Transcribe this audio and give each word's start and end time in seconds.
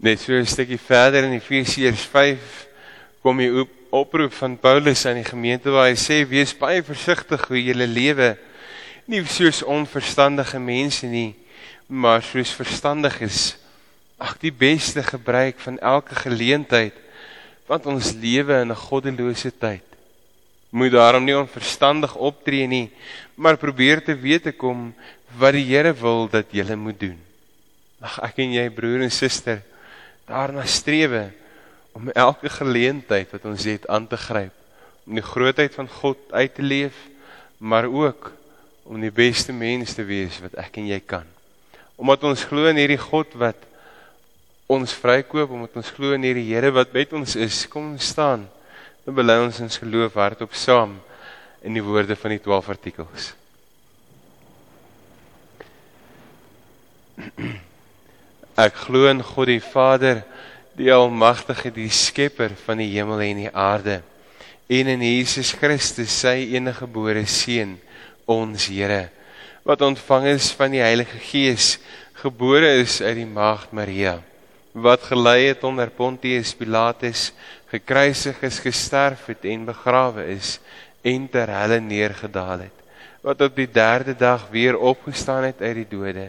Net 0.00 0.16
so 0.18 0.32
'n 0.32 0.46
stukkie 0.46 0.80
verder 0.80 1.24
in 1.24 1.36
Efesiërs 1.36 2.08
5 2.08 2.66
kom 3.20 3.36
die 3.36 3.52
op, 3.52 3.68
oproep 3.90 4.32
van 4.32 4.56
Paulus 4.56 5.04
aan 5.04 5.20
die 5.20 5.28
gemeente 5.28 5.68
waar 5.68 5.90
hy 5.90 5.96
sê 5.98 6.24
wees 6.24 6.54
baie 6.56 6.80
versigtig 6.82 7.44
hoe 7.44 7.60
jy 7.60 7.74
lewe. 7.74 8.38
Nie 9.04 9.20
soos 9.28 9.60
onverstandige 9.62 10.58
mense 10.58 11.04
nie, 11.06 11.34
maar 11.86 12.22
soos 12.22 12.48
verstandiges. 12.48 13.58
Ag 14.16 14.38
die 14.40 14.52
beste 14.52 15.02
gebruik 15.02 15.60
van 15.60 15.78
elke 15.78 16.14
geleentheid 16.14 16.96
want 17.68 17.84
ons 17.86 18.14
lewe 18.16 18.62
in 18.62 18.72
'n 18.72 18.74
goddelose 18.88 19.52
tyd. 19.52 19.84
Moet 20.70 20.92
daarom 20.92 21.24
nie 21.24 21.36
onverstandig 21.36 22.16
optree 22.16 22.66
nie, 22.66 22.90
maar 23.36 23.56
probeer 23.56 24.02
te 24.02 24.16
weet 24.16 24.42
te 24.42 24.52
kom 24.52 24.94
wat 25.36 25.52
die 25.52 25.64
Here 25.64 25.92
wil 25.92 26.26
dat 26.26 26.46
jy 26.52 26.74
moet 26.74 27.00
doen. 27.00 27.18
Ag 28.00 28.18
ek 28.22 28.38
en 28.38 28.52
jy 28.52 28.70
broer 28.70 29.02
en 29.02 29.10
suster 29.10 29.62
daarna 30.30 30.64
strewe 30.66 31.30
om 31.92 32.10
elke 32.14 32.48
geleentheid 32.52 33.32
wat 33.34 33.44
ons 33.50 33.66
het 33.66 33.88
aan 33.90 34.06
te 34.06 34.18
gryp 34.20 34.54
om 35.08 35.16
die 35.18 35.26
grootheid 35.26 35.74
van 35.74 35.88
God 35.90 36.18
uit 36.30 36.54
te 36.54 36.62
leef, 36.62 36.94
maar 37.58 37.88
ook 37.90 38.32
om 38.86 39.00
die 39.02 39.10
beste 39.10 39.52
mens 39.52 39.94
te 39.96 40.04
wees 40.06 40.38
wat 40.44 40.54
ek 40.60 40.76
en 40.78 40.86
jy 40.86 41.00
kan. 41.02 41.26
Omdat 41.98 42.22
ons 42.30 42.44
glo 42.46 42.70
in 42.70 42.78
hierdie 42.78 43.00
God 43.00 43.34
wat 43.40 43.58
ons 44.70 44.94
vrykoop, 44.94 45.50
omdat 45.50 45.80
ons 45.82 45.90
glo 45.96 46.14
in 46.14 46.22
hierdie 46.28 46.46
Here 46.46 46.70
wat 46.74 46.94
met 46.94 47.12
ons 47.16 47.34
is, 47.34 47.64
kom 47.70 47.92
ons 47.96 48.06
staan. 48.12 48.46
Dan 49.02 49.16
bely 49.18 49.36
ons 49.42 49.58
ons 49.64 49.80
geloof 49.82 50.14
hardop 50.20 50.54
saam 50.54 50.94
in 51.66 51.74
die 51.74 51.82
woorde 51.84 52.14
van 52.16 52.36
die 52.36 52.42
12 52.44 52.70
artikels. 52.76 53.32
Ek 58.60 58.76
glo 58.76 59.06
in 59.08 59.22
God 59.24 59.48
die 59.48 59.62
Vader, 59.62 60.18
die 60.76 60.90
almagtige, 60.92 61.70
die 61.72 61.88
skepper 61.88 62.52
van 62.66 62.80
die 62.82 62.90
hemel 62.92 63.22
en 63.24 63.38
die 63.46 63.52
aarde, 63.56 64.00
en 64.68 64.90
in 64.92 65.04
Jesus 65.04 65.54
Christus, 65.56 66.12
sy 66.12 66.50
enige 66.52 66.82
gebore 66.84 67.22
seun, 67.24 67.78
ons 68.28 68.66
Here, 68.68 69.06
wat 69.64 69.80
ontvang 69.86 70.28
is 70.34 70.50
van 70.58 70.74
die 70.74 70.82
Heilige 70.82 71.18
Gees, 71.30 71.78
gebore 72.20 72.74
is 72.82 72.98
uit 73.00 73.22
die 73.22 73.28
maagd 73.28 73.72
Maria, 73.72 74.18
wat 74.76 75.08
gelei 75.08 75.48
het 75.48 75.64
onder 75.64 75.88
Pontius 75.88 76.52
Pilatus, 76.58 77.30
gekruisig 77.72 78.42
is, 78.44 78.60
gesterf 78.60 79.24
het 79.30 79.46
en 79.48 79.64
begrawe 79.70 80.26
is 80.34 80.58
en 81.06 81.24
ter 81.32 81.48
helle 81.48 81.80
neergedaal 81.80 82.66
het, 82.66 82.76
wat 83.24 83.40
op 83.48 83.56
die 83.56 83.70
derde 83.72 84.12
dag 84.18 84.44
weer 84.52 84.76
opgestaan 84.76 85.48
het 85.48 85.64
uit 85.64 85.80
die 85.80 85.88
dode, 85.96 86.28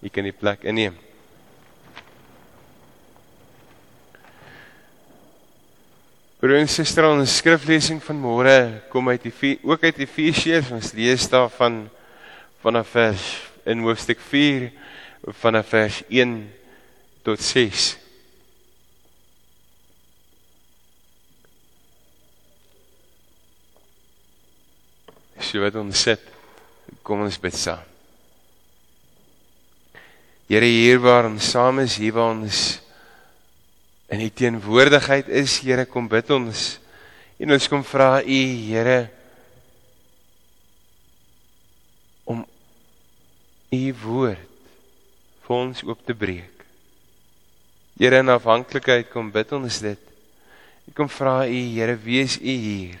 Jy 0.00 0.12
kan 0.12 0.24
die 0.24 0.36
plek 0.36 0.64
inneem. 0.64 0.96
Broer 6.40 6.62
en 6.62 6.70
suster, 6.72 7.04
ons 7.04 7.34
skriflesing 7.36 7.98
van 8.00 8.16
môre 8.16 8.54
kom 8.88 9.10
uit 9.12 9.26
die 9.28 9.58
ook 9.60 9.82
uit 9.84 9.98
Efesiërs. 10.06 10.70
Ons 10.72 10.94
lees 10.96 11.28
daar 11.28 11.50
van 11.52 11.82
vanaf 12.64 12.94
vers 12.94 13.26
in 13.68 13.84
hoofstuk 13.84 14.22
4 14.24 14.70
vanaf 15.36 15.68
vers 15.68 16.00
1 16.08 16.32
tot 17.22 17.44
6. 17.44 17.90
So 25.40 25.60
wat 25.60 25.76
ons 25.76 26.08
sit, 26.08 26.24
kom 27.04 27.24
ons 27.26 27.40
bid 27.40 27.56
saam. 27.56 27.89
Here 30.50 30.66
hier 30.66 30.98
waar 30.98 31.28
ons 31.28 31.46
saam 31.52 31.78
is, 31.78 31.94
hier 31.94 32.16
waar 32.16 32.32
ons 32.32 32.80
in 34.10 34.18
die 34.18 34.32
teenwoordigheid 34.34 35.28
is, 35.30 35.60
Here, 35.62 35.84
kom 35.86 36.08
bid 36.10 36.32
ons. 36.34 36.80
En 37.38 37.54
ons 37.54 37.68
kom 37.70 37.84
vra 37.86 38.18
U, 38.18 38.40
Here, 38.66 39.04
om 42.26 42.42
U 43.70 43.82
woord 44.02 44.48
vir 45.46 45.54
ons 45.54 45.84
oop 45.86 46.02
te 46.02 46.18
breek. 46.18 46.66
Here, 48.00 48.18
in 48.18 48.34
afhanklikheid 48.34 49.06
kom 49.14 49.30
bid 49.30 49.54
ons 49.54 49.78
dit. 49.86 50.12
Ek 50.90 50.98
kom 50.98 51.14
vra 51.14 51.44
U, 51.46 51.62
Here, 51.78 51.94
wees 52.02 52.40
U 52.42 52.58
hier. 52.66 52.98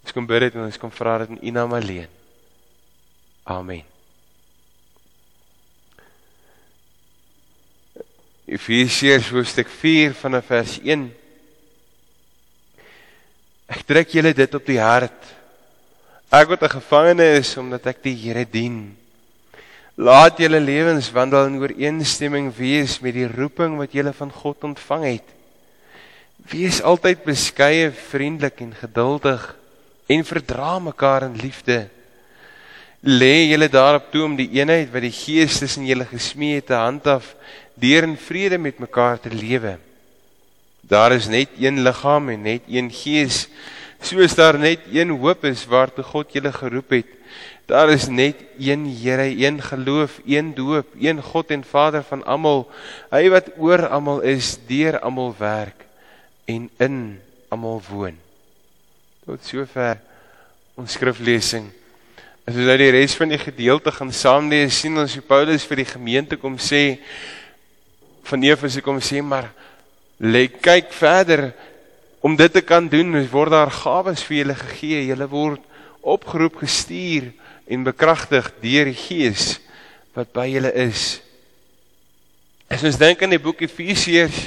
Ons 0.00 0.16
kom 0.16 0.24
bid 0.24 0.48
dit 0.48 0.56
en 0.56 0.64
ons 0.70 0.80
kom 0.80 0.96
vra 1.04 1.20
dit 1.20 1.36
in 1.36 1.44
U 1.44 1.56
naam 1.60 1.76
alleen. 1.76 2.08
Amen. 3.44 3.89
Efesiërs 8.50 9.28
hoofstuk 9.30 9.68
4 9.70 10.10
vanaf 10.18 10.48
vers 10.50 10.72
1. 10.82 11.04
Ek 13.70 13.84
trek 13.86 14.10
julle 14.10 14.32
dit 14.34 14.56
op 14.58 14.64
die 14.66 14.80
hart. 14.82 15.28
Ek 16.34 16.50
wat 16.50 16.64
'n 16.66 16.74
gevangene 16.74 17.38
is 17.38 17.56
omdat 17.56 17.86
ek 17.86 18.02
die 18.02 18.16
Here 18.16 18.44
dien. 18.44 18.96
Laat 19.94 20.38
julle 20.38 20.58
lewens 20.58 21.12
wandel 21.12 21.46
in 21.46 21.60
ooreenstemming 21.62 22.50
wees 22.56 22.98
met 23.00 23.14
die 23.14 23.28
roeping 23.28 23.78
wat 23.78 23.92
julle 23.94 24.12
van 24.12 24.32
God 24.32 24.64
ontvang 24.64 25.04
het. 25.04 25.28
Wees 26.50 26.82
altyd 26.82 27.22
beskeie, 27.24 27.92
vriendelik 27.92 28.60
en 28.60 28.74
geduldig 28.74 29.56
en 30.08 30.24
verdra 30.24 30.78
mekaar 30.78 31.22
in 31.22 31.36
liefde. 31.36 31.88
Lê 33.02 33.46
julle 33.46 33.68
daarop 33.68 34.10
toe 34.10 34.24
om 34.24 34.36
die 34.36 34.50
eenheid 34.58 34.90
wat 34.92 35.02
die 35.02 35.14
Gees 35.14 35.58
tussen 35.58 35.86
julle 35.86 36.04
gesmee 36.04 36.54
het 36.54 36.66
te 36.66 36.74
handhaaf 36.74 37.36
deur 37.80 38.06
in 38.06 38.16
vrede 38.16 38.58
met 38.58 38.78
mekaar 38.78 39.20
te 39.20 39.30
lewe. 39.32 39.78
Daar 40.80 41.12
is 41.12 41.28
net 41.28 41.48
een 41.58 41.82
liggaam 41.82 42.28
en 42.28 42.42
net 42.42 42.68
een 42.68 42.90
gees, 42.90 43.48
soos 44.00 44.34
daar 44.34 44.58
net 44.58 44.86
een 44.92 45.10
hoop 45.10 45.44
is 45.44 45.66
waartoe 45.68 46.04
God 46.04 46.32
julle 46.32 46.52
geroep 46.52 46.90
het. 46.90 47.16
Daar 47.70 47.90
is 47.92 48.08
net 48.08 48.36
een 48.58 48.88
Here, 48.90 49.28
een 49.46 49.62
geloof, 49.62 50.18
een 50.26 50.54
doop, 50.54 50.86
een 50.98 51.22
God 51.22 51.50
en 51.50 51.64
Vader 51.64 52.02
van 52.02 52.24
almal. 52.24 52.64
Hy 53.12 53.28
wat 53.30 53.52
oor 53.56 53.86
almal 53.86 54.20
is, 54.26 54.56
deur 54.66 54.98
almal 54.98 55.34
werk 55.38 55.86
en 56.50 56.70
in 56.82 57.20
almal 57.48 57.78
woon. 57.88 58.16
Tot 59.22 59.44
sover 59.46 60.00
ons 60.74 60.96
skriflesing. 60.98 61.68
As 62.48 62.56
ons 62.56 62.66
nou 62.66 62.76
die 62.80 62.90
res 62.90 63.14
van 63.14 63.30
die 63.30 63.38
gedeelte 63.38 63.92
gaan 63.94 64.10
saam 64.10 64.48
lees, 64.50 64.80
sien 64.80 64.98
ons 64.98 65.14
hoe 65.14 65.22
Paulus 65.22 65.66
vir 65.68 65.84
die 65.84 65.90
gemeente 65.92 66.40
kom 66.40 66.56
sê 66.58 66.98
van 68.28 68.42
Efese 68.42 68.82
kom 68.84 69.00
sê 69.00 69.22
maar 69.22 69.50
lê 70.20 70.46
kyk 70.48 70.92
verder. 70.92 71.50
Om 72.20 72.36
dit 72.36 72.52
te 72.52 72.60
kan 72.60 72.88
doen 72.88 73.16
word 73.32 73.54
daar 73.54 73.72
gawes 73.72 74.22
vir 74.26 74.42
julle 74.42 74.56
gegee. 74.60 75.06
Julle 75.08 75.28
word 75.28 75.64
opgeroep 76.00 76.60
gestuur 76.60 77.30
en 77.70 77.84
bekragtig 77.84 78.50
deur 78.60 78.88
die 78.90 78.98
Gees 78.98 79.58
wat 80.16 80.32
by 80.34 80.46
julle 80.50 80.72
is. 80.74 81.20
As 82.70 82.84
ons 82.86 82.98
dink 82.98 83.22
aan 83.22 83.34
die 83.34 83.42
boek 83.42 83.62
Efesiërs 83.64 84.40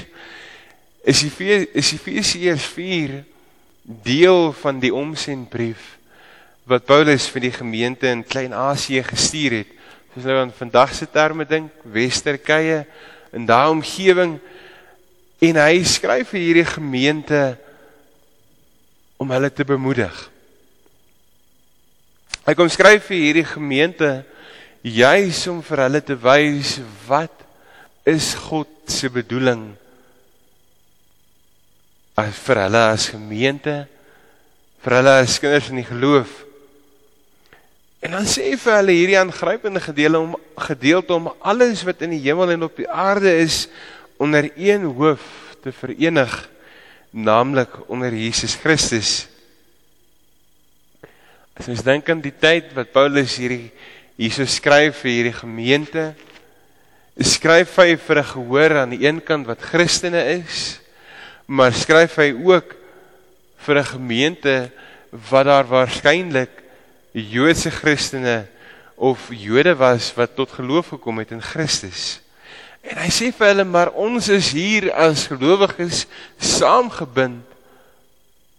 is 1.04 1.24
Efesiërs 1.26 2.66
4 2.76 3.18
deel 3.84 4.54
van 4.62 4.80
die 4.80 4.94
omsendbrief 4.96 5.98
wat 6.70 6.86
Paulus 6.88 7.26
vir 7.28 7.44
die 7.44 7.52
gemeente 7.52 8.08
in 8.08 8.24
Klein-Asië 8.24 9.04
gestuur 9.04 9.58
het. 9.58 9.72
Soos 10.14 10.28
nou 10.30 10.38
aan 10.40 10.54
vandag 10.56 10.94
se 10.96 11.08
terme 11.12 11.44
dink 11.50 11.84
Westerkye 11.84 12.86
in 13.34 13.48
daai 13.50 13.72
omgewing 13.74 14.38
en 15.44 15.60
hy 15.60 15.82
skryf 15.88 16.32
vir 16.34 16.46
hierdie 16.46 16.68
gemeente 16.70 17.42
om 19.20 19.32
hulle 19.34 19.50
te 19.52 19.66
bemoedig. 19.68 20.14
Hy 22.44 22.54
kom 22.60 22.70
skryf 22.72 23.10
vir 23.10 23.20
hierdie 23.20 23.48
gemeente 23.48 24.12
juis 24.84 25.40
om 25.48 25.62
vir 25.64 25.86
hulle 25.86 26.04
te 26.04 26.16
wys 26.20 26.78
wat 27.08 27.44
is 28.06 28.34
God 28.36 28.68
se 28.92 29.08
bedoeling 29.12 29.72
as 32.20 32.36
vir 32.46 32.66
hulle 32.66 32.82
as 32.92 33.08
gemeente 33.14 33.78
vir 34.84 34.98
hulle 35.00 35.14
as 35.24 35.40
kinders 35.40 35.70
in 35.72 35.80
die 35.80 35.88
geloof 35.88 36.44
En 38.04 38.12
dan 38.12 38.26
sê 38.28 38.50
hy 38.52 38.56
vir 38.60 38.76
hulle 38.76 38.94
hierdie 38.98 39.16
aangrypende 39.16 39.80
gedeelte 39.80 40.20
om 40.20 40.34
gedeelte 40.60 41.16
om 41.16 41.30
alles 41.40 41.86
wat 41.88 42.02
in 42.04 42.12
die 42.12 42.20
hemel 42.26 42.50
en 42.52 42.66
op 42.68 42.76
die 42.76 42.90
aarde 42.90 43.32
is 43.40 43.70
onder 44.20 44.50
een 44.60 44.84
hoof 44.98 45.24
te 45.64 45.72
verenig, 45.72 46.34
naamlik 47.16 47.78
onder 47.88 48.12
Jesus 48.12 48.58
Christus. 48.60 49.30
As 51.56 51.70
ons 51.72 51.84
dink 51.86 52.10
aan 52.12 52.20
die 52.20 52.34
tyd 52.36 52.74
wat 52.76 52.92
Paulus 52.92 53.38
hierdie 53.40 53.72
hierso 54.20 54.44
skryf 54.52 55.00
vir 55.06 55.12
hierdie 55.14 55.38
gemeente, 55.38 56.04
skryf 57.16 57.78
hy 57.80 57.96
vir 57.96 58.20
'n 58.20 58.32
gehoor 58.34 58.76
aan 58.82 58.98
die 58.98 59.08
een 59.08 59.22
kant 59.24 59.48
wat 59.48 59.64
Christene 59.64 60.26
is, 60.44 60.82
maar 61.48 61.72
skryf 61.72 62.20
hy 62.20 62.36
ook 62.36 62.76
vir 63.64 63.80
'n 63.80 63.92
gemeente 63.96 64.72
wat 65.32 65.46
daar 65.46 65.64
waarskynlik 65.72 66.63
Joodse 67.14 67.72
Christene 67.72 68.48
of 68.96 69.30
Jode 69.30 69.76
was 69.76 70.14
wat 70.18 70.36
tot 70.36 70.52
geloof 70.52 70.88
gekom 70.88 71.22
het 71.22 71.32
in 71.32 71.42
Christus. 71.42 72.22
En 72.82 72.98
hy 73.00 73.10
sê 73.14 73.30
vir 73.32 73.52
hulle 73.54 73.66
maar 73.70 73.94
ons 73.94 74.28
is 74.34 74.52
hier 74.56 74.90
as 74.98 75.28
gelowiges 75.30 76.04
saamgebind 76.42 77.46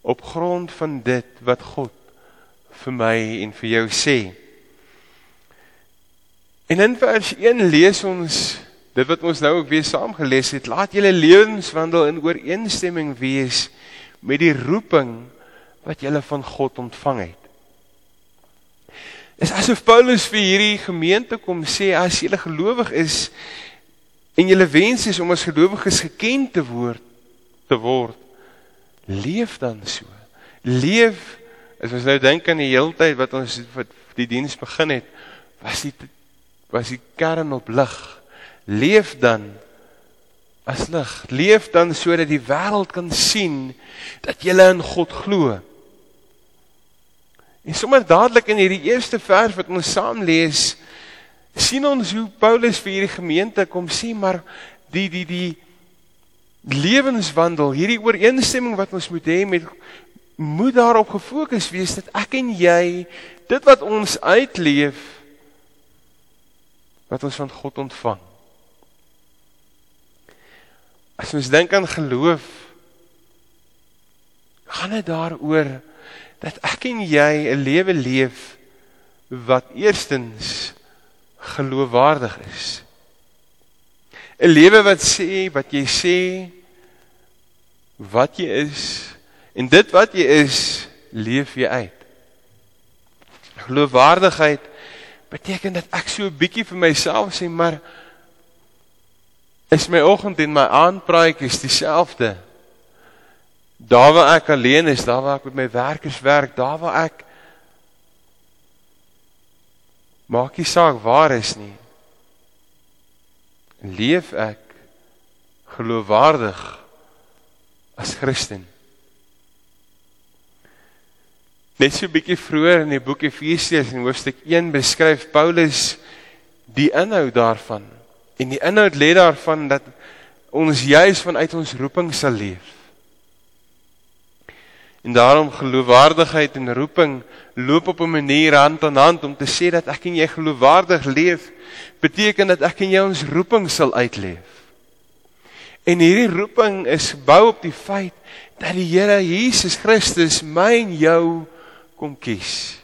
op 0.05 0.23
grond 0.23 0.73
van 0.79 1.01
dit 1.03 1.43
wat 1.45 1.63
God 1.75 1.93
vir 2.85 2.95
my 2.95 3.17
en 3.43 3.53
vir 3.57 3.71
jou 3.71 3.85
sê. 3.91 4.19
En 6.71 6.81
in 6.81 6.97
vers 6.97 7.35
1 7.37 7.67
lees 7.73 8.05
ons 8.07 8.41
dit 8.95 9.09
wat 9.11 9.25
ons 9.27 9.41
nou 9.43 9.57
ook 9.59 9.71
weer 9.73 9.85
saam 9.85 10.15
gelees 10.15 10.53
het, 10.55 10.71
laat 10.71 10.95
julle 10.95 11.13
lewenswandel 11.13 12.07
in 12.13 12.21
ooreenstemming 12.23 13.17
wees 13.19 13.67
met 14.23 14.41
die 14.41 14.55
roeping 14.55 15.25
wat 15.85 16.05
julle 16.07 16.23
van 16.23 16.45
God 16.47 16.79
ontvang 16.87 17.25
het. 17.27 17.44
Is 19.43 19.53
asof 19.53 19.83
Paulus 19.85 20.27
vir 20.31 20.41
hierdie 20.41 20.79
gemeente 20.79 21.39
kom 21.43 21.65
sê 21.67 21.93
as 21.99 22.21
julle 22.23 22.39
gelowig 22.39 22.93
is 22.95 23.31
en 24.39 24.49
julle 24.51 24.67
wens 24.67 25.07
is 25.11 25.19
om 25.23 25.31
as 25.35 25.47
gelowiges 25.47 26.03
geken 26.07 26.47
te 26.51 26.63
word 26.67 27.03
te 27.69 27.77
word, 27.81 28.17
leef 29.09 29.59
dan 29.59 29.81
so. 29.89 30.07
Leef 30.65 31.39
as 31.83 31.93
ons 31.93 32.07
nou 32.09 32.17
dink 32.23 32.49
aan 32.49 32.63
die 32.63 32.71
heeltyd 32.73 33.17
wat 33.19 33.35
ons 33.37 33.59
wat 33.75 33.91
die 34.19 34.29
diens 34.31 34.57
begin 34.61 34.99
het, 34.99 35.09
was 35.65 35.85
die 35.87 35.95
was 36.75 36.91
die 36.91 37.01
kern 37.19 37.53
op 37.55 37.69
lig. 37.71 37.93
Leef 38.67 39.15
dan 39.23 39.53
as 40.67 40.89
lig. 40.91 41.13
Leef 41.31 41.69
dan 41.71 41.93
sodat 41.95 42.31
die 42.31 42.43
wêreld 42.43 42.91
kan 42.95 43.13
sien 43.15 43.75
dat 44.25 44.43
jy 44.43 44.57
in 44.73 44.83
God 44.83 45.13
glo. 45.25 45.61
En 47.65 47.75
sommer 47.75 48.05
dadelik 48.05 48.51
in 48.53 48.61
hierdie 48.61 48.91
eerste 48.91 49.19
vers 49.19 49.55
wat 49.57 49.71
ons 49.73 49.93
saam 49.97 50.21
lees, 50.25 50.75
sien 51.57 51.85
ons 51.89 52.13
hoe 52.13 52.27
Paulus 52.41 52.81
vir 52.83 52.93
hierdie 52.99 53.15
gemeente 53.15 53.65
kom 53.71 53.89
sê 53.89 54.13
maar 54.13 54.43
die 54.93 55.09
die 55.09 55.25
die 55.25 55.51
lewenswandel, 56.65 57.75
hierdie 57.77 58.01
ooreenstemming 58.01 58.77
wat 58.77 58.93
ons 58.97 59.11
moet 59.13 59.27
hê 59.29 59.43
met 59.49 59.67
moet 60.35 60.75
daarop 60.75 61.13
gefokus 61.15 61.69
wees 61.71 61.93
dat 61.95 62.09
ek 62.25 62.33
en 62.41 62.49
jy 62.59 63.05
dit 63.47 63.67
wat 63.69 63.85
ons 63.87 64.17
uitleef 64.19 64.99
wat 67.13 67.23
ons 67.23 67.37
van 67.39 67.53
God 67.53 67.79
ontvang. 67.85 68.23
As 71.21 71.35
ons 71.39 71.51
dink 71.53 71.71
aan 71.77 71.87
geloof, 71.87 72.43
gaan 74.75 74.97
dit 74.97 75.07
daaroor 75.07 75.77
dat 76.45 76.61
ek 76.61 76.91
en 76.91 77.01
jy 77.01 77.49
'n 77.53 77.65
lewe 77.65 77.95
leef 77.95 78.57
wat 79.29 79.65
eerstens 79.75 80.73
geloofwaardig 81.57 82.39
is. 82.53 82.83
'n 84.39 84.53
Lewe 84.53 84.83
wat 84.83 85.01
sê 85.01 85.49
wat 85.53 85.73
jy 85.73 85.85
sê 85.87 86.19
wat 87.97 88.37
jy 88.37 88.49
is 88.69 89.15
en 89.55 89.69
dit 89.69 89.91
wat 89.91 90.13
jy 90.13 90.27
is, 90.45 90.89
leef 91.11 91.55
jy 91.55 91.67
uit. 91.67 91.99
Geloofwaardigheid 93.65 94.61
beteken 95.31 95.73
dat 95.73 95.87
ek 95.91 96.09
so 96.09 96.27
'n 96.27 96.37
bietjie 96.37 96.65
vir 96.65 96.79
myself 96.79 97.35
sê, 97.35 97.49
maar 97.49 97.81
is 99.71 99.89
my 99.89 100.01
oggend 100.01 100.39
en 100.39 100.53
my 100.53 100.67
aandpraatjies 100.67 101.61
dieselfde. 101.61 102.37
Daar 103.89 104.13
waar 104.13 104.35
ek 104.37 104.49
alleen 104.55 104.89
is, 104.89 105.05
daar 105.05 105.23
waar 105.23 105.41
ek 105.41 105.49
met 105.51 105.55
my 105.55 105.69
werkers 105.71 106.21
werk, 106.25 106.57
daar 106.57 106.79
waar 106.81 107.05
ek 107.05 107.25
maak 110.27 110.57
nie 110.57 110.67
saak 110.69 111.03
waar 111.05 111.35
is 111.37 111.53
nie. 111.61 111.75
Leef 113.85 114.33
ek 114.33 114.61
geloofwaardig 115.77 116.61
as 118.01 118.15
Christen? 118.17 118.65
Net 121.77 121.93
so 121.93 122.07
'n 122.07 122.15
bietjie 122.15 122.39
vroeër 122.39 122.87
in 122.87 122.95
die 122.95 123.03
boek 123.03 123.23
Efesiërs 123.23 123.93
in 123.93 124.07
hoofstuk 124.07 124.37
1 124.47 124.71
beskryf 124.73 125.31
Paulus 125.31 125.99
die 126.65 126.89
inhoud 126.91 127.35
daarvan. 127.35 127.85
En 128.39 128.49
die 128.49 128.63
inhoud 128.63 128.95
lê 128.95 129.13
daarvan 129.15 129.69
dat 129.69 129.83
ons 130.51 130.83
juis 130.83 131.21
vanuit 131.21 131.55
ons 131.55 131.75
roeping 131.75 132.15
sal 132.15 132.31
leef. 132.31 132.84
En 135.05 135.13
daarom 135.13 135.51
geloofwaardigheid 135.51 136.55
en 136.57 136.75
roeping 136.75 137.23
loop 137.55 137.89
op 137.89 138.01
'n 138.01 138.11
manier 138.11 138.55
hand 138.57 138.83
aan 138.83 138.97
hand 138.97 139.25
om 139.25 139.37
te 139.37 139.45
sê 139.45 139.71
dat 139.71 139.87
ek 139.87 140.05
en 140.05 140.15
jy 140.17 140.27
geloofwaardig 140.27 141.05
leef 141.05 141.51
beteken 142.01 142.47
dat 142.47 142.61
ek 142.61 142.81
en 142.81 142.91
jy 142.91 143.01
ons 143.01 143.23
roeping 143.23 143.71
sal 143.71 143.95
uitleef. 143.95 144.49
En 145.85 145.99
hierdie 145.99 146.29
roeping 146.29 146.87
is 146.87 147.11
gebou 147.11 147.49
op 147.49 147.63
die 147.63 147.73
feit 147.73 148.13
dat 148.59 148.73
die 148.73 148.89
Here 148.99 149.21
Jesus 149.21 149.77
Christus 149.77 150.43
my 150.43 150.73
en 150.81 150.97
jou 150.97 151.45
kom 151.97 152.17
kies. 152.19 152.81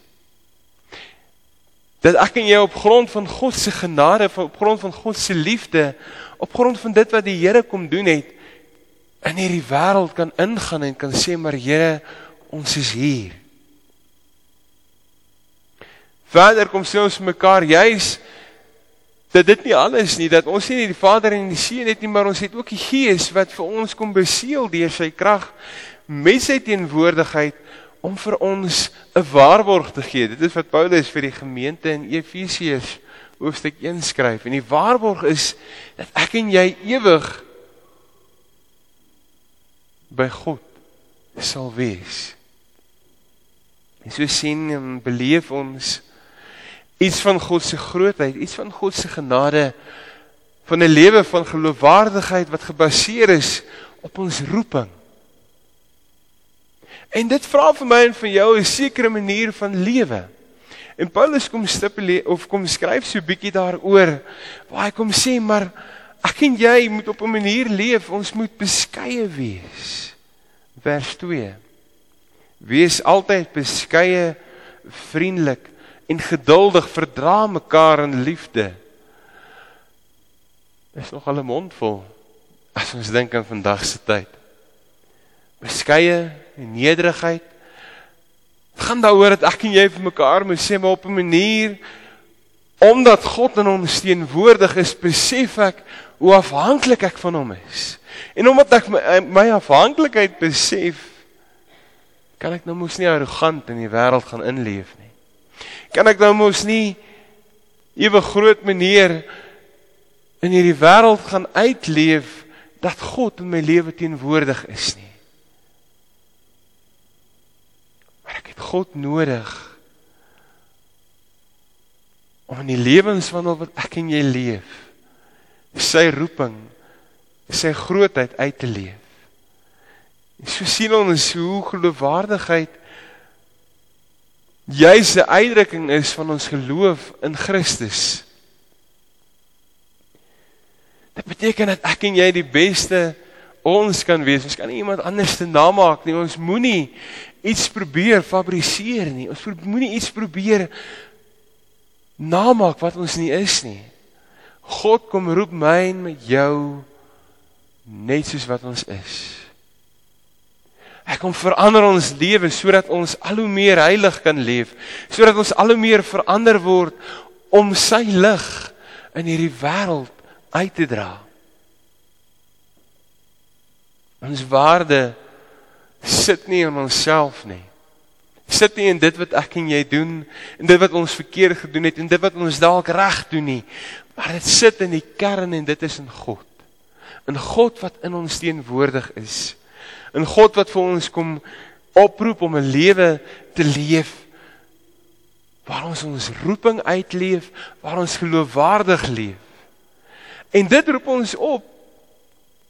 Dat 2.01 2.15
ek 2.15 2.37
en 2.37 2.47
jy 2.47 2.59
op 2.61 2.75
grond 2.75 3.11
van 3.11 3.29
God 3.29 3.55
se 3.55 3.71
genade, 3.71 4.29
op 4.37 4.57
grond 4.57 4.81
van 4.81 4.93
God 4.93 5.17
se 5.17 5.35
liefde, 5.35 5.95
op 6.37 6.53
grond 6.53 6.81
van 6.81 6.93
dit 6.93 7.11
wat 7.11 7.25
die 7.25 7.47
Here 7.47 7.63
kom 7.63 7.89
doen 7.89 8.07
het 8.07 8.40
in 9.29 9.37
hierdie 9.37 9.65
wêreld 9.69 10.15
kan 10.17 10.33
ingaan 10.41 10.89
en 10.89 10.97
kan 10.97 11.13
sê 11.13 11.37
maar 11.37 11.57
Here, 11.57 12.01
ons 12.49 12.77
is 12.77 12.93
hier. 12.97 13.35
Verder 16.31 16.71
kom 16.71 16.85
sê 16.87 17.01
ons 17.03 17.19
mekaar 17.19 17.67
juis 17.67 18.19
dat 19.31 19.47
dit 19.47 19.69
nie 19.69 19.75
alles 19.77 20.17
nie 20.19 20.29
dat 20.31 20.47
ons 20.51 20.69
nie 20.71 20.89
die 20.91 20.97
Vader 20.97 21.35
en 21.37 21.51
die 21.51 21.59
Seun 21.59 21.91
het 21.91 22.01
nie 22.03 22.11
maar 22.11 22.31
ons 22.31 22.43
het 22.43 22.55
ook 22.55 22.73
die 22.73 22.81
Gees 22.81 23.29
wat 23.35 23.53
vir 23.55 23.67
ons 23.83 23.95
kom 23.99 24.15
beseël 24.15 24.71
deur 24.71 24.91
sy 24.95 25.11
krag 25.15 25.49
met 26.07 26.43
sy 26.43 26.59
teenwoordigheid 26.62 27.59
om 28.00 28.17
vir 28.17 28.37
ons 28.41 28.91
'n 29.15 29.27
waarborg 29.33 29.93
te 29.93 30.03
gee. 30.03 30.29
Dit 30.29 30.41
is 30.41 30.55
wat 30.55 30.71
Paulus 30.71 31.09
vir 31.09 31.23
die 31.23 31.37
gemeente 31.37 31.91
in 31.91 32.11
Efesiërs 32.11 32.99
hoofstuk 33.39 33.75
1 33.81 34.03
skryf. 34.03 34.45
En 34.45 34.53
die 34.53 34.65
waarborg 34.69 35.23
is 35.23 35.55
dat 35.97 36.09
ek 36.15 36.35
en 36.35 36.50
jy 36.50 36.77
ewig 36.85 37.45
by 40.11 40.29
God 40.29 40.61
sal 41.38 41.71
wees. 41.75 42.35
En 44.05 44.12
so 44.12 44.26
sien 44.26 44.71
en 44.75 44.99
beleef 45.02 45.50
ons 45.55 46.00
iets 47.00 47.21
van 47.25 47.40
God 47.40 47.64
se 47.64 47.79
grootheid, 47.81 48.35
iets 48.35 48.59
van 48.59 48.73
God 48.73 48.95
se 48.95 49.09
genade 49.09 49.71
van 50.69 50.83
'n 50.83 50.88
lewe 50.88 51.25
van 51.25 51.47
geloofwaardigheid 51.47 52.49
wat 52.49 52.62
gebaseer 52.62 53.29
is 53.29 53.62
op 54.00 54.19
ons 54.19 54.40
roeping. 54.40 54.88
En 57.11 57.29
dit 57.29 57.47
vra 57.47 57.73
vir 57.75 57.87
my 57.87 58.05
en 58.07 58.14
vir 58.14 58.29
jou 58.29 58.59
'n 58.59 58.64
sekere 58.64 59.09
manier 59.09 59.52
van 59.52 59.83
lewe. 59.83 60.29
En 60.97 61.11
Paulus 61.11 61.50
kom 61.50 61.67
stipuleer 61.67 62.26
of 62.29 62.47
kom 62.47 62.67
skryf 62.67 63.07
so 63.07 63.21
bietjie 63.21 63.50
daaroor 63.50 64.21
waar 64.69 64.85
hy 64.85 64.90
kom 64.90 65.11
sê 65.12 65.40
maar 65.40 65.71
ek 66.23 66.43
en 66.47 66.57
jy 66.57 66.89
moet 66.89 67.09
op 67.09 67.23
'n 67.23 67.31
manier 67.31 67.69
leef, 67.69 68.11
ons 68.11 68.33
moet 68.33 68.57
beskeie 68.57 69.27
wees. 69.27 70.15
Vers 70.81 71.17
2. 71.17 71.55
Wees 72.59 73.03
altyd 73.03 73.53
beskeie, 73.53 74.37
vriendelik 74.89 75.69
en 76.07 76.19
geduldig, 76.19 76.89
verdra 76.89 77.47
mekaar 77.47 78.03
in 78.05 78.23
liefde. 78.23 78.75
Dis 80.93 81.11
nog 81.11 81.27
al 81.27 81.39
'n 81.39 81.47
mondvol 81.47 82.05
as 82.73 82.95
ons 82.95 83.11
dink 83.11 83.35
aan 83.35 83.45
vandag 83.45 83.85
se 83.85 83.99
tyd. 84.05 84.29
Beskeie 85.59 86.33
en 86.57 86.73
nederigheid. 86.73 87.43
Gaan 88.75 89.00
daaroor 89.00 89.37
dat 89.37 89.53
ek 89.53 89.65
en 89.65 89.73
jy 89.73 89.89
vir 89.89 90.03
mekaar 90.03 90.47
moet 90.47 90.61
sê 90.61 90.79
maar 90.79 90.97
op 90.97 91.05
'n 91.05 91.15
manier 91.15 91.79
omdat 92.81 93.25
God 93.25 93.59
in 93.61 93.69
ons 93.69 94.01
teenwoordig 94.01 94.73
is, 94.81 94.95
besef 94.97 95.59
ek 95.61 95.83
hoe 96.21 96.33
afhanklik 96.37 97.05
ek 97.11 97.19
van 97.21 97.37
hom 97.37 97.53
is. 97.53 97.99
En 98.33 98.49
omdat 98.49 98.73
ek 98.81 98.89
my, 98.93 99.03
my 99.21 99.47
afhanklikheid 99.53 100.39
besef, 100.41 101.03
kan 102.41 102.57
ek 102.57 102.65
nou 102.65 102.79
mos 102.79 102.97
nie 102.97 103.09
arrogant 103.09 103.69
in 103.69 103.83
die 103.83 103.93
wêreld 103.93 104.25
gaan 104.31 104.45
inleef 104.49 104.95
nie. 104.97 105.11
Kan 105.93 106.09
ek 106.09 106.21
nou 106.23 106.33
mos 106.39 106.65
nie 106.65 106.97
ewe 108.01 108.23
groot 108.25 108.65
meneer 108.65 109.21
in 110.41 110.55
hierdie 110.57 110.77
wêreld 110.81 111.21
gaan 111.29 111.45
uitleef 111.53 112.47
dat 112.81 113.01
God 113.13 113.43
in 113.45 113.51
my 113.53 113.61
lewe 113.61 113.93
teenwoordig 113.93 114.65
is 114.73 114.95
nie. 114.97 115.11
Maar 118.25 118.41
ek 118.41 118.55
het 118.55 118.63
God 118.71 118.97
nodig 118.97 119.51
om 122.50 122.64
in 122.64 122.73
die 122.73 122.80
lewenswandel 122.80 123.61
wat 123.61 123.76
ek 123.78 124.00
en 124.00 124.09
jy 124.11 124.23
leef, 124.26 124.78
sy 125.78 126.09
roeping, 126.11 126.57
sy 127.47 127.71
grootheid 127.78 128.35
uit 128.40 128.59
te 128.59 128.66
leef. 128.66 128.99
En 130.40 130.50
so 130.50 130.66
sien 130.66 130.95
ons 130.97 131.26
hoe 131.37 131.61
geloofwaardigheid 131.69 132.73
juis 134.71 135.14
'n 135.14 135.28
uitdrukking 135.28 135.90
is 135.90 136.12
van 136.12 136.30
ons 136.30 136.47
geloof 136.49 137.12
in 137.23 137.37
Christus. 137.37 138.25
Dit 141.14 141.25
beteken 141.25 141.66
dat 141.66 141.83
ek 141.83 142.02
en 142.02 142.14
jy 142.14 142.30
die 142.33 142.47
beste 142.47 143.14
ons 143.62 144.04
kan 144.04 144.23
wees. 144.25 144.45
Ons 144.45 144.57
kan 144.57 144.69
nie 144.69 144.80
iemand 144.80 145.02
anders 145.02 145.37
te 145.37 145.47
namaak 145.47 146.04
nie. 146.04 146.14
Ons 146.14 146.37
moenie 146.37 146.95
iets 147.42 147.69
probeer 147.69 148.23
fabriseer 148.23 149.11
nie. 149.12 149.28
Ons 149.28 149.45
moenie 149.62 149.95
iets 149.95 150.11
probeer 150.11 150.71
namaak 152.21 152.79
wat 152.85 152.99
ons 153.00 153.17
nie 153.17 153.33
is 153.33 153.62
nie. 153.65 153.81
God 154.81 155.09
kom 155.11 155.31
roep 155.33 155.53
my 155.57 155.89
en 155.89 156.03
met 156.11 156.27
jou 156.29 156.83
net 157.85 158.29
soos 158.29 158.45
wat 158.47 158.67
ons 158.69 158.85
is. 158.93 159.17
Hy 161.09 161.17
kom 161.19 161.33
verander 161.35 161.89
ons 161.89 162.12
lewe 162.21 162.53
sodat 162.55 162.91
ons 162.93 163.17
al 163.27 163.41
hoe 163.41 163.49
meer 163.50 163.81
heilig 163.83 164.21
kan 164.23 164.37
leef, 164.37 164.77
sodat 165.11 165.41
ons 165.41 165.50
al 165.59 165.73
hoe 165.73 165.81
meer 165.81 166.05
verander 166.07 166.61
word 166.62 166.95
om 167.50 167.73
sy 167.75 168.05
lig 168.12 168.47
in 169.19 169.27
hierdie 169.27 169.50
wêreld 169.62 170.12
uit 170.55 170.77
te 170.77 170.87
dra. 170.87 171.17
Ons 174.23 174.45
waarde 174.47 175.09
sit 176.05 176.47
nie 176.47 176.62
in 176.69 176.79
onsself 176.79 177.43
nie. 177.49 177.65
Sit 178.50 178.76
nie 178.76 178.88
in 178.90 178.99
dit 178.99 179.16
wat 179.21 179.35
ek 179.38 179.57
en 179.61 179.69
jy 179.71 179.80
doen 179.88 180.14
en 180.59 180.66
dit 180.69 180.80
wat 180.83 180.95
ons 180.99 181.14
verkeerd 181.14 181.62
gedoen 181.62 181.87
het 181.87 182.00
en 182.02 182.11
dit 182.11 182.23
wat 182.23 182.35
ons 182.35 182.61
dalk 182.62 182.90
reg 182.90 183.23
doen 183.30 183.47
nie, 183.47 183.62
maar 184.19 184.35
dit 184.35 184.47
sit 184.47 184.83
in 184.85 184.97
die 184.97 185.04
kern 185.16 185.54
en 185.57 185.64
dit 185.64 185.83
is 185.87 186.00
in 186.02 186.11
God. 186.11 186.47
In 187.30 187.38
God 187.38 187.78
wat 187.85 188.00
in 188.07 188.16
ons 188.19 188.40
teenwoordig 188.42 189.07
is. 189.21 189.54
In 190.19 190.26
God 190.26 190.59
wat 190.59 190.73
vir 190.73 190.83
ons 190.83 191.11
kom 191.14 191.38
oproep 191.95 192.42
om 192.42 192.57
'n 192.59 192.71
lewe 192.71 193.21
te 193.54 193.64
leef 193.64 194.16
waar 195.71 195.87
ons 195.87 196.02
ons 196.02 196.30
roeping 196.42 196.83
uitleef, 196.83 197.50
waar 197.80 198.00
ons 198.02 198.16
geloofwaardig 198.16 199.07
leef. 199.07 199.38
En 200.50 200.66
dit 200.66 200.88
roep 200.88 201.07
ons 201.07 201.35
op 201.37 201.66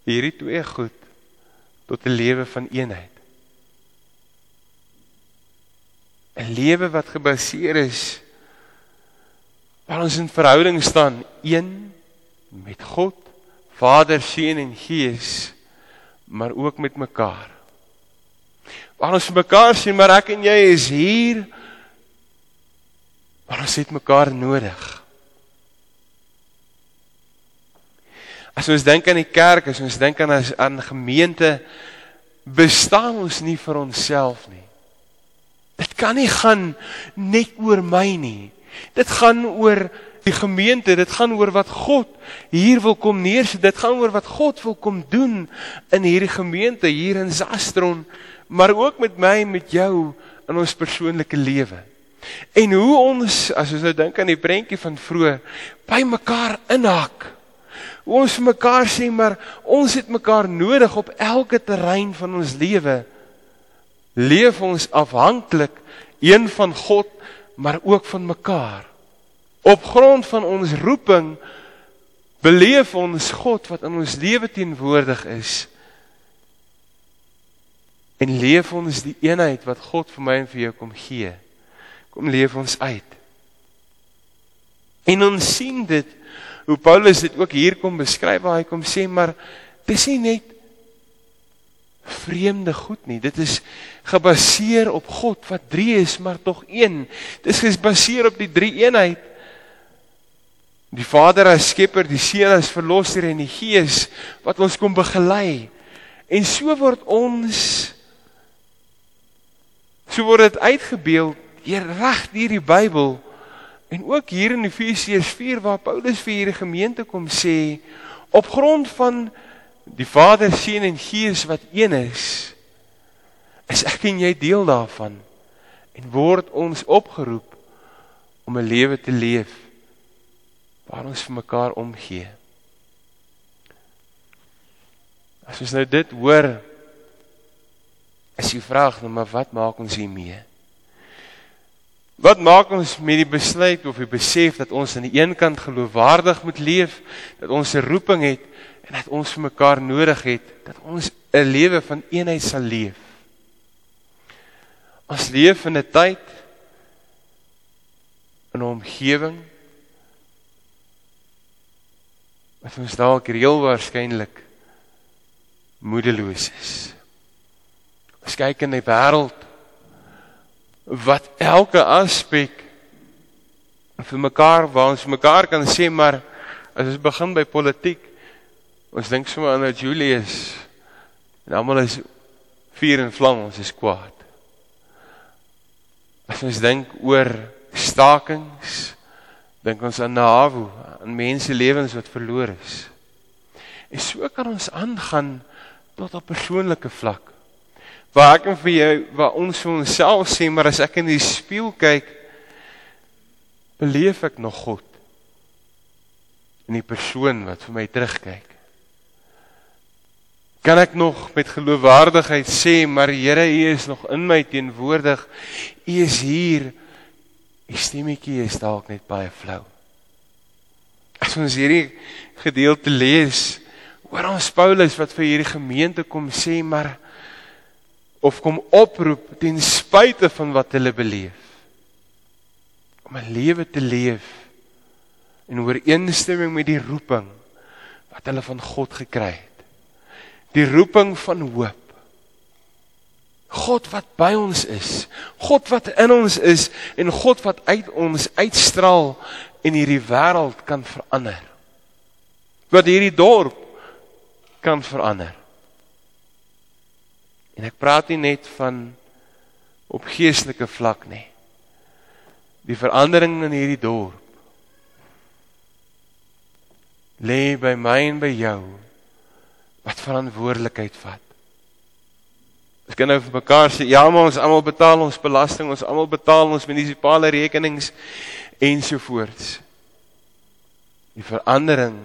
hierdie 0.05 0.37
twee 0.37 0.65
goed 0.65 0.97
tot 1.89 2.05
'n 2.05 2.13
lewe 2.13 2.45
van 2.47 2.69
eenheid. 2.71 3.20
'n 6.37 6.53
Lewe 6.55 6.91
wat 6.91 7.09
gebaseer 7.09 7.77
is 7.77 8.21
waar 9.91 10.03
ons 10.07 10.17
in 10.17 10.29
verhouding 10.29 10.83
staan 10.83 11.25
een 11.43 11.93
met 12.49 12.83
God, 12.83 13.15
Vader, 13.75 14.23
Seun 14.23 14.59
en 14.59 14.77
Gees, 14.77 15.53
maar 16.25 16.55
ook 16.55 16.79
met 16.79 16.97
mekaar. 16.97 17.51
Waar 18.97 19.13
ons 19.19 19.31
mekaar 19.31 19.75
sien, 19.75 19.97
maar 19.97 20.13
ek 20.21 20.35
en 20.37 20.45
jy 20.47 20.57
is 20.71 20.87
hier. 20.93 21.43
Maar 23.51 23.65
ons 23.65 23.77
het 23.81 23.91
mekaar 23.91 24.31
nodig. 24.31 24.83
As 28.55 28.69
ons 28.71 28.85
dink 28.87 29.09
aan 29.09 29.19
die 29.19 29.27
kerk, 29.27 29.73
as 29.73 29.81
ons 29.83 29.99
dink 29.99 30.21
aan 30.23 30.37
as 30.37 30.53
aan 30.55 30.79
gemeente, 30.85 31.57
bestaan 32.45 33.23
ons 33.25 33.41
nie 33.43 33.57
vir 33.59 33.81
onsself 33.81 34.47
nie. 34.53 34.70
Kan 36.01 36.17
nie 36.17 36.31
gaan 36.31 36.71
net 37.15 37.53
oor 37.61 37.83
my 37.85 38.17
nie. 38.21 38.51
Dit 38.97 39.11
gaan 39.21 39.45
oor 39.47 39.89
die 40.25 40.35
gemeente, 40.37 40.97
dit 40.97 41.13
gaan 41.17 41.33
oor 41.37 41.53
wat 41.53 41.69
God 41.73 42.09
hier 42.53 42.81
wil 42.85 42.97
kom 42.97 43.21
neersit. 43.25 43.63
Dit 43.65 43.79
gaan 43.81 44.01
oor 44.01 44.13
wat 44.15 44.29
God 44.29 44.61
wil 44.65 44.77
kom 44.77 45.03
doen 45.13 45.45
in 45.93 46.09
hierdie 46.09 46.33
gemeente 46.33 46.89
hier 46.89 47.21
in 47.21 47.33
Zastron, 47.33 48.05
maar 48.49 48.75
ook 48.77 49.01
met 49.01 49.19
my 49.21 49.41
en 49.45 49.55
met 49.57 49.73
jou 49.73 50.13
in 50.49 50.61
ons 50.61 50.77
persoonlike 50.77 51.37
lewe. 51.37 51.83
En 52.53 52.73
hoe 52.77 52.97
ons, 53.01 53.37
as 53.57 53.73
ons 53.73 53.85
nou 53.85 53.95
dink 53.97 54.19
aan 54.21 54.29
die 54.29 54.41
prentjie 54.41 54.81
van 54.81 54.99
vroeër, 55.01 55.39
by 55.89 56.03
mekaar 56.05 56.59
inhak 56.73 57.31
hoe 58.11 58.25
ons 58.25 58.37
vir 58.39 58.47
mekaar 58.49 58.89
sê 58.91 59.07
maar 59.13 59.37
ons 59.63 59.95
het 59.95 60.09
mekaar 60.11 60.49
nodig 60.51 60.95
op 60.99 61.13
elke 61.15 61.61
terrein 61.63 62.11
van 62.17 62.35
ons 62.41 62.57
lewe. 62.59 63.03
Leef 64.13 64.61
ons 64.61 64.89
afhanklik 64.91 65.77
een 66.21 66.49
van 66.49 66.75
God 66.75 67.09
maar 67.55 67.79
ook 67.83 68.05
van 68.05 68.27
mekaar. 68.27 68.87
Op 69.63 69.85
grond 69.85 70.27
van 70.27 70.45
ons 70.45 70.73
roeping 70.73 71.37
beleef 72.41 72.95
ons 72.95 73.31
God 73.31 73.69
wat 73.69 73.83
in 73.85 74.01
ons 74.01 74.17
lewe 74.17 74.49
teenwoordig 74.51 75.25
is. 75.27 75.69
En 78.21 78.39
leef 78.41 78.73
ons 78.73 79.03
die 79.05 79.17
eenheid 79.21 79.65
wat 79.69 79.81
God 79.93 80.11
vir 80.13 80.25
my 80.25 80.37
en 80.43 80.49
vir 80.49 80.67
jou 80.67 80.73
kom 80.77 80.93
gee. 80.97 81.33
Kom 82.11 82.29
leef 82.29 82.57
ons 82.57 82.79
uit. 82.81 83.17
En 85.09 85.29
ons 85.29 85.53
sien 85.57 85.85
dit 85.89 86.17
hoe 86.67 86.77
Paulus 86.79 87.23
dit 87.25 87.37
ook 87.37 87.53
hier 87.57 87.77
kom 87.81 87.97
beskryf 88.01 88.43
waar 88.45 88.61
hy 88.61 88.67
kom 88.69 88.83
sê 88.87 89.07
maar 89.09 89.33
dis 89.89 90.05
nie 90.13 90.21
net 90.23 90.50
vreemde 92.13 92.75
goed 92.75 93.01
nie. 93.07 93.21
Dit 93.21 93.39
is 93.39 93.61
gebaseer 94.09 94.91
op 94.93 95.09
God 95.09 95.45
wat 95.49 95.69
3 95.73 95.97
is 96.01 96.19
maar 96.19 96.39
tog 96.43 96.65
1 96.67 97.05
dis 97.45 97.63
gebaseer 97.65 98.31
op 98.31 98.39
die 98.39 98.51
drie 98.51 98.73
eenheid. 98.85 99.21
Die 100.91 101.07
Vader 101.07 101.53
as 101.53 101.71
skepper 101.71 102.09
die 102.09 102.19
Seun 102.19 102.59
as 102.59 102.73
verlosser 102.73 103.29
en 103.31 103.43
die 103.45 103.51
Gees 103.51 104.09
wat 104.47 104.59
ons 104.59 104.79
kom 104.79 104.95
begelei. 104.95 105.71
En 106.27 106.45
so 106.47 106.75
word 106.79 107.03
ons 107.07 107.95
so 110.11 110.27
word 110.27 110.51
dit 110.51 110.59
uitgebeeld 110.59 111.49
hier 111.63 111.85
reg 112.01 112.25
deur 112.33 112.57
die 112.57 112.65
Bybel 112.65 113.19
En 113.91 114.05
ook 114.05 114.31
hier 114.31 114.53
in 114.55 114.65
Efesiërs 114.65 115.27
4 115.35 115.61
waar 115.61 115.79
Paulus 115.83 116.21
vir 116.23 116.37
hierdie 116.37 116.55
gemeente 116.55 117.03
kom 117.03 117.25
sê 117.27 117.81
op 118.31 118.47
grond 118.47 118.87
van 118.95 119.25
die 119.85 120.07
Vader, 120.07 120.53
Seun 120.53 120.83
en 120.83 120.99
Gees 120.99 121.45
wat 121.45 121.61
een 121.73 121.93
is, 121.93 122.55
is 123.71 123.85
ek 123.87 124.05
en 124.11 124.21
jy 124.23 124.35
deel 124.39 124.65
daarvan 124.67 125.21
en 125.95 126.11
word 126.11 126.51
ons 126.57 126.85
opgeroep 126.87 127.57
om 128.45 128.59
'n 128.59 128.67
lewe 128.67 128.97
te 129.01 129.13
leef 129.13 129.51
waar 130.91 131.07
ons 131.07 131.23
vir 131.23 131.35
mekaar 131.35 131.73
omgee. 131.79 132.27
As 135.47 135.61
ons 135.61 135.73
nou 135.73 135.85
dit 135.85 136.11
hoor, 136.11 136.61
is 138.39 138.51
die 138.51 138.63
vraag 138.63 139.01
nou 139.03 139.11
maar 139.11 139.29
wat 139.31 139.53
maak 139.53 139.79
ons 139.79 139.95
hiermee? 139.95 140.39
Wat 142.21 142.39
maak 142.39 142.71
ons 142.71 142.99
met 142.99 143.17
die 143.17 143.29
besluit 143.29 143.87
of 143.87 143.97
die 143.97 144.09
besef 144.11 144.59
dat 144.61 144.75
ons 144.77 144.97
aan 144.97 145.07
die 145.09 145.21
een 145.21 145.35
kant 145.35 145.61
geloofwaardig 145.61 146.43
moet 146.45 146.59
leef, 146.59 147.01
dat 147.41 147.49
ons 147.49 147.75
'n 147.75 147.87
roeping 147.87 148.23
het 148.23 148.45
en 148.91 148.99
dat 148.99 149.09
ons 149.15 149.33
vir 149.37 149.45
mekaar 149.47 149.79
nodig 149.79 150.23
het, 150.27 150.47
dat 150.67 150.79
ons 150.83 151.11
'n 151.31 151.47
lewe 151.47 151.81
van 151.81 152.03
eenheid 152.11 152.43
sal 152.43 152.61
leef. 152.61 152.99
Ons 155.07 155.29
leef 155.31 155.65
in 155.67 155.79
'n 155.79 155.91
tyd 155.91 156.25
in 158.55 158.61
'n 158.61 158.67
omgewing 158.67 159.39
wat 162.61 162.79
ons 162.79 162.97
dalk 162.97 163.29
reël 163.29 163.61
waarskynlik 163.61 164.43
moedeloos 165.79 166.51
is. 166.61 166.93
Ons 168.25 168.35
kyk 168.35 168.63
in 168.63 168.71
die 168.71 168.85
wêreld 168.85 169.39
wat 170.85 171.31
elke 171.39 171.85
aspek 171.85 172.51
vir 173.97 174.19
mekaar 174.19 174.67
waar 174.67 174.91
ons 174.91 175.07
mekaar 175.07 175.47
kan 175.47 175.63
sê 175.63 175.89
maar 175.91 176.21
as 176.75 176.87
ons 176.87 176.99
begin 176.99 177.35
by 177.35 177.45
politiek 177.45 178.10
ons 178.91 179.11
dink 179.11 179.29
sommer 179.31 179.55
aan 179.55 179.71
Julius 179.77 180.57
en 181.47 181.55
almal 181.61 181.85
is 181.85 182.01
vuur 182.81 183.05
en 183.05 183.13
vlam 183.15 183.45
ons 183.47 183.61
is 183.63 183.73
kwaad. 183.77 184.15
As 186.31 186.43
ons 186.47 186.61
dink 186.63 186.91
oor 187.03 187.31
stakings 187.75 188.95
dink 189.67 189.83
ons 189.85 190.01
aan 190.03 190.15
Nahawu 190.17 190.67
aan 191.01 191.15
mense 191.15 191.55
lewens 191.55 191.95
wat 191.95 192.11
verloor 192.11 192.55
is. 192.55 192.77
En 193.91 194.03
so 194.03 194.27
kan 194.35 194.51
ons 194.51 194.71
aangaan 194.73 195.39
tot 195.99 196.15
op 196.17 196.31
persoonlike 196.31 196.91
vlak. 197.01 197.31
Waar 198.17 198.39
ek 198.39 198.51
en 198.51 198.59
vir 198.59 198.75
jou 198.75 198.93
waar 199.19 199.37
ons 199.39 199.65
vir 199.65 199.75
onsself 199.77 200.31
sê 200.33 200.51
maar 200.51 200.71
as 200.71 200.83
ek 200.83 200.99
in 201.03 201.13
die 201.13 201.23
spieël 201.23 201.71
kyk 201.79 202.09
beleef 203.81 204.25
ek 204.27 204.41
nog 204.43 204.57
God 204.67 204.87
in 206.69 206.79
die 206.79 206.87
persoon 206.87 207.47
wat 207.47 207.63
vir 207.67 207.77
my 207.77 207.87
terugkyk 207.91 208.50
Kan 210.61 210.77
ek 210.77 210.93
nog 210.93 211.31
met 211.33 211.49
geloofwaardigheid 211.49 212.49
sê, 212.49 212.85
maar 212.85 213.09
Here, 213.09 213.47
U 213.49 213.61
is 213.73 213.87
nog 213.89 214.03
in 214.13 214.27
my 214.29 214.43
teenwoordig. 214.45 215.23
U 215.89 215.93
is 216.05 216.21
hier. 216.21 216.69
Die 217.71 217.81
stemmetjie 217.81 218.43
is 218.45 218.59
dalk 218.61 218.91
net 218.93 219.07
baie 219.09 219.31
flou. 219.33 219.63
As 221.21 221.37
ons 221.41 221.57
hierdie 221.57 221.95
gedeelte 222.43 222.93
lees, 222.93 223.61
hoor 224.11 224.29
ons 224.35 224.51
Paulus 224.53 224.99
wat 225.01 225.15
vir 225.17 225.29
hierdie 225.31 225.49
gemeente 225.49 226.05
kom 226.05 226.29
sê, 226.35 226.59
maar 226.61 226.99
of 228.21 228.43
kom 228.45 228.61
oproep 228.75 229.39
ten 229.41 229.57
spyte 229.65 230.29
van 230.29 230.53
wat 230.53 230.77
hulle 230.77 230.93
beleef 230.93 231.37
om 233.09 233.17
'n 233.17 233.33
lewe 233.33 233.65
te 233.65 233.81
leef 233.81 234.23
in 235.49 235.65
ooreenstemming 235.65 236.53
met 236.53 236.67
die 236.67 236.79
roeping 236.79 237.27
wat 238.13 238.27
hulle 238.29 238.43
van 238.43 238.61
God 238.61 238.93
gekry 238.93 239.33
het 239.41 239.50
die 240.57 240.67
roeping 240.67 241.15
van 241.19 241.45
hoop. 241.55 241.77
God 243.51 243.89
wat 243.91 244.07
by 244.19 244.31
ons 244.39 244.63
is, 244.71 245.09
God 245.43 245.67
wat 245.73 245.91
in 245.99 246.13
ons 246.15 246.37
is 246.39 246.69
en 247.01 247.11
God 247.11 247.43
wat 247.43 247.63
uit 247.67 247.89
ons 247.99 248.29
uitstraal 248.39 249.17
en 249.67 249.77
hierdie 249.77 250.03
wêreld 250.07 250.63
kan 250.69 250.85
verander. 250.87 251.41
Wat 252.71 252.87
hierdie 252.87 253.15
dorp 253.15 253.59
kan 254.63 254.85
verander. 254.87 255.35
En 257.59 257.67
ek 257.67 257.79
praat 257.83 258.13
nie 258.13 258.21
net 258.23 258.47
van 258.55 258.85
op 259.91 260.07
geestelike 260.07 260.69
vlak 260.71 261.09
nie. 261.11 261.27
Die 262.63 262.79
verandering 262.79 263.41
in 263.49 263.57
hierdie 263.57 263.81
dorp 263.83 264.15
lê 267.21 267.59
by 267.61 267.75
my 267.77 267.99
en 268.07 268.21
by 268.23 268.31
jou 268.33 268.63
wat 269.87 270.03
verantwoordelikheid 270.05 270.97
vat. 271.03 271.23
Ons 272.91 272.99
kan 272.99 273.07
nou 273.07 273.21
vir 273.23 273.35
mekaar 273.39 273.71
sê 273.71 273.87
ja, 273.87 274.03
maar 274.11 274.29
ons 274.29 274.39
almal 274.41 274.65
betaal 274.67 275.05
ons 275.05 275.19
belasting, 275.23 275.71
ons 275.71 275.85
almal 275.87 276.09
betaal 276.11 276.51
ons 276.51 276.67
munisipale 276.67 277.31
rekenings 277.31 277.93
ensovoorts. 278.59 279.61
Die 281.15 281.27
verandering 281.27 281.99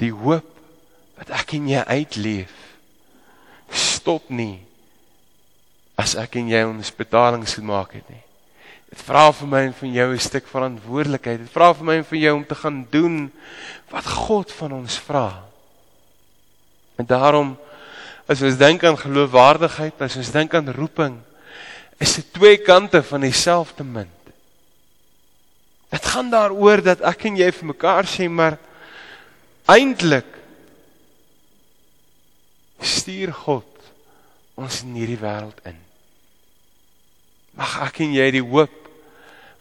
die 0.00 0.12
hoop 0.14 0.46
wat 1.18 1.30
ek 1.34 1.56
in 1.58 1.68
jou 1.70 1.82
uitleef 1.86 2.54
stop 3.74 4.30
nie 4.30 4.58
as 5.98 6.16
ek 6.18 6.40
en 6.40 6.50
jy 6.50 6.62
ons 6.66 6.90
betalings 6.94 7.54
gemaak 7.58 7.94
het 7.98 8.06
nie. 8.10 8.23
Dit 8.94 9.02
vra 9.02 9.24
vir 9.34 9.48
my 9.50 9.60
en 9.66 9.72
van 9.74 9.90
jou 9.90 10.08
'n 10.14 10.22
stuk 10.22 10.46
verantwoordelikheid. 10.46 11.40
Dit 11.42 11.50
vra 11.50 11.74
vir 11.74 11.84
my 11.84 11.94
en 11.98 12.04
van 12.04 12.18
jou 12.18 12.34
om 12.36 12.46
te 12.46 12.54
gaan 12.54 12.86
doen 12.90 13.32
wat 13.90 14.06
God 14.06 14.52
van 14.52 14.72
ons 14.72 14.98
vra. 14.98 15.42
En 16.96 17.06
daarom 17.06 17.58
as 18.28 18.42
ons 18.42 18.56
dink 18.56 18.84
aan 18.84 18.96
geloofwaardigheid, 18.96 20.00
as 20.00 20.16
ons 20.16 20.30
dink 20.30 20.54
aan 20.54 20.70
roeping, 20.70 21.18
is 21.98 22.14
dit 22.14 22.32
twee 22.32 22.56
kante 22.56 23.02
van 23.02 23.20
dieselfde 23.20 23.84
munt. 23.84 24.22
Dit 25.90 26.06
gaan 26.06 26.30
daaroor 26.30 26.82
dat 26.82 27.00
ek 27.00 27.24
en 27.24 27.36
jy 27.36 27.50
vir 27.50 27.66
mekaar 27.66 28.06
sê 28.06 28.28
maar 28.30 28.58
eintlik 29.66 30.30
stuur 32.78 33.32
God 33.32 33.66
ons 34.54 34.82
in 34.82 34.94
hierdie 34.94 35.18
wêreld 35.18 35.58
in. 35.66 35.76
Mag 37.58 37.80
ek 37.88 38.00
en 38.06 38.14
jy 38.14 38.30
die 38.30 38.42
hoop 38.42 38.83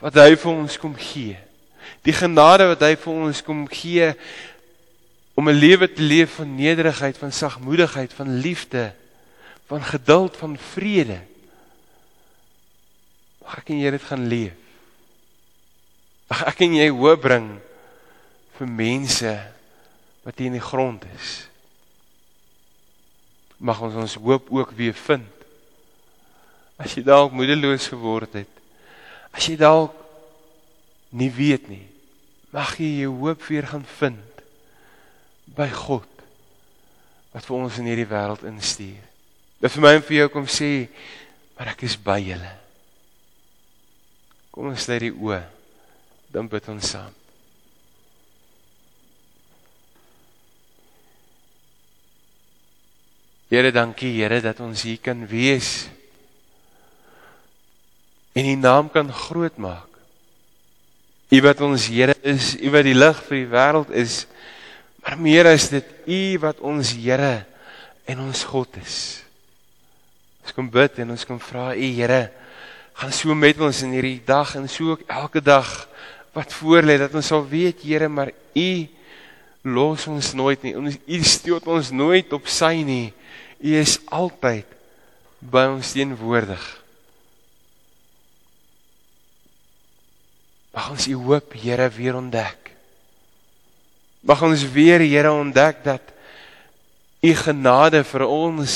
wat 0.04 0.18
hy 0.20 0.34
vir 0.36 0.52
ons 0.52 0.76
kom 0.82 0.96
gee. 1.00 1.38
Die 2.04 2.16
genade 2.16 2.68
wat 2.74 2.82
hy 2.84 2.96
vir 3.00 3.12
ons 3.14 3.40
kom 3.46 3.64
gee 3.72 4.12
om 5.34 5.48
'n 5.50 5.56
lewe 5.56 5.88
te 5.88 6.02
leef 6.04 6.36
van 6.40 6.56
nederigheid, 6.56 7.18
van 7.18 7.32
sagmoedigheid, 7.32 8.14
van 8.14 8.40
liefde, 8.44 8.94
van 9.68 9.82
geduld, 9.82 10.36
van 10.38 10.58
vrede. 10.58 11.22
Mag 13.42 13.58
ek 13.58 13.70
en 13.70 13.80
jy 13.80 13.92
dit 13.92 14.04
gaan 14.04 14.28
leef. 14.28 14.54
Mag 16.30 16.44
ek 16.48 16.62
en 16.62 16.74
jy 16.76 16.90
hoop 16.90 17.22
bring 17.22 17.60
vir 18.58 18.68
mense 18.68 19.34
wat 20.24 20.38
hier 20.38 20.48
in 20.48 20.60
die 20.60 20.70
grond 20.72 21.06
is. 21.16 21.48
Mag 23.58 23.82
ons 23.82 23.96
ons 23.96 24.16
hoop 24.16 24.52
ook 24.52 24.72
weer 24.72 24.94
vind. 24.94 25.32
As 26.78 26.94
jy 26.96 27.04
dalk 27.04 27.32
moedeloos 27.32 27.88
geword 27.88 28.34
het, 28.34 28.54
As 29.34 29.50
jy 29.50 29.58
dalk 29.58 29.98
nie 31.14 31.30
weet 31.34 31.70
nie, 31.70 31.86
mag 32.54 32.76
jy 32.82 33.04
jou 33.04 33.14
hoop 33.22 33.46
weer 33.50 33.68
gaan 33.70 33.86
vind 34.00 34.44
by 35.54 35.70
God 35.70 36.10
wat 37.34 37.46
vir 37.48 37.58
ons 37.58 37.80
in 37.82 37.90
hierdie 37.90 38.10
wêreld 38.10 38.46
instuur. 38.46 39.02
Dit 39.62 39.74
vir 39.74 39.82
my 39.82 39.94
en 39.98 40.06
vir 40.06 40.20
jou 40.20 40.30
kom 40.34 40.46
sê, 40.50 40.70
maar 41.58 41.72
ek 41.74 41.86
is 41.88 41.96
by 41.98 42.20
julle. 42.22 42.52
Kom 44.54 44.70
ons 44.70 44.86
sluit 44.86 45.08
die 45.08 45.14
oë. 45.14 45.42
Dan 46.34 46.50
bid 46.50 46.68
ons 46.70 46.90
saam. 46.94 47.14
Here, 53.54 53.70
dankie 53.70 54.16
Here 54.18 54.40
dat 54.42 54.62
ons 54.66 54.82
hier 54.86 54.98
kan 54.98 55.28
wees 55.30 55.88
en 58.34 58.48
die 58.50 58.58
naam 58.58 58.90
kan 58.90 59.12
groot 59.14 59.60
maak. 59.62 59.93
U 61.34 61.42
wat 61.42 61.62
ons 61.66 61.88
Here 61.90 62.14
is, 62.22 62.54
u 62.62 62.70
wat 62.74 62.86
die 62.86 62.98
lig 62.98 63.20
vir 63.26 63.40
die 63.40 63.50
wêreld 63.50 63.94
is, 63.98 64.24
maar 65.02 65.18
meer 65.18 65.50
is 65.50 65.66
dit 65.72 65.88
u 66.06 66.22
wat 66.44 66.62
ons 66.62 66.94
Here 66.94 67.46
en 68.06 68.22
ons 68.28 68.44
God 68.52 68.78
is. 68.84 68.98
Ons 70.44 70.54
kom 70.54 70.68
bid 70.70 71.00
en 71.02 71.16
ons 71.16 71.26
kom 71.26 71.40
vra 71.42 71.72
u 71.74 71.90
Here, 71.98 72.28
gaan 73.00 73.16
so 73.16 73.34
met 73.34 73.58
ons 73.58 73.82
in 73.82 73.96
hierdie 73.96 74.20
dag 74.28 74.54
en 74.60 74.70
so 74.70 74.94
ook 74.94 75.08
elke 75.10 75.42
dag 75.42 75.72
wat 76.38 76.54
voorlê 76.54 77.00
dat 77.02 77.16
ons 77.18 77.32
sal 77.34 77.42
weet 77.50 77.82
Here, 77.82 78.10
maar 78.10 78.30
u 78.54 78.70
los 79.64 80.06
ons 80.12 80.34
nooit 80.38 80.62
nie. 80.66 80.76
Ons 80.78 81.00
u 81.02 81.24
stoot 81.26 81.66
ons 81.72 81.90
nooit 81.96 82.30
op 82.36 82.50
sy 82.52 82.84
nie. 82.86 83.10
U 83.64 83.74
is 83.80 83.98
altyd 84.12 84.68
by 85.40 85.66
ons 85.72 85.96
teenwoordig. 85.96 86.83
Mag 90.74 90.90
ons 90.90 91.08
u 91.08 91.14
hoop, 91.14 91.54
Here, 91.54 91.90
weer 91.94 92.16
ontdek. 92.18 92.72
Mag 94.26 94.42
ons 94.42 94.66
weer, 94.74 95.04
Here, 95.06 95.32
ontdek 95.32 95.84
dat 95.86 96.14
u 97.22 97.34
genade 97.38 98.02
vir 98.04 98.26
ons 98.26 98.76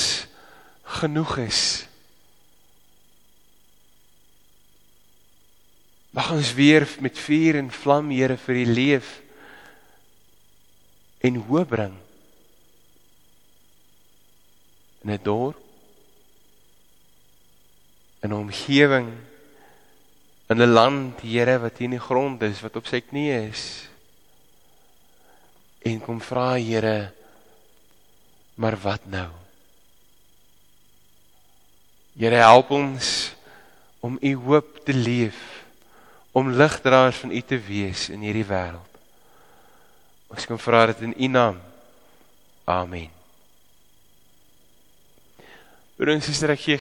genoeg 0.97 1.38
is. 1.47 1.62
Mag 6.13 6.31
ons 6.31 6.53
weer 6.53 6.86
met 7.01 7.17
vuur 7.17 7.57
en 7.60 7.71
vlam, 7.73 8.13
Here, 8.13 8.38
vir 8.45 8.62
u 8.62 8.65
leef 8.65 9.15
en 11.25 11.41
hoop 11.49 11.73
bring. 11.73 11.95
In 15.01 15.12
'n 15.13 15.19
dorp 15.23 15.57
in 18.21 18.29
'n 18.29 18.33
omgewing 18.33 19.10
in 20.49 20.62
'n 20.62 20.73
land, 20.73 21.21
Here, 21.21 21.60
wat 21.60 21.77
hier 21.77 21.86
in 21.91 21.97
die 21.97 21.99
grond 21.99 22.41
is, 22.41 22.62
wat 22.62 22.75
op 22.75 22.88
sy 22.88 23.01
knieë 23.01 23.49
is. 23.49 23.89
En 25.83 25.99
kom 25.99 26.21
vra, 26.21 26.55
Here, 26.55 27.12
maar 28.55 28.77
wat 28.77 29.05
nou? 29.05 29.29
Here, 32.17 32.36
help 32.36 32.71
ons 32.71 33.36
om 33.99 34.17
u 34.21 34.36
hoop 34.36 34.86
te 34.86 34.93
leef, 34.93 35.63
om 36.31 36.51
ligdraers 36.51 37.17
van 37.17 37.31
u 37.31 37.41
te 37.41 37.60
wees 37.60 38.10
in 38.10 38.21
hierdie 38.21 38.45
wêreld. 38.45 38.97
Ons 40.27 40.45
kom 40.45 40.60
vra 40.60 40.86
dit 40.86 41.01
in 41.01 41.13
u 41.17 41.27
naam. 41.27 41.62
Amen. 42.65 43.10
Broer 45.95 46.13
en 46.13 46.21
suster, 46.21 46.51
ek 46.53 46.62
gee 46.62 46.75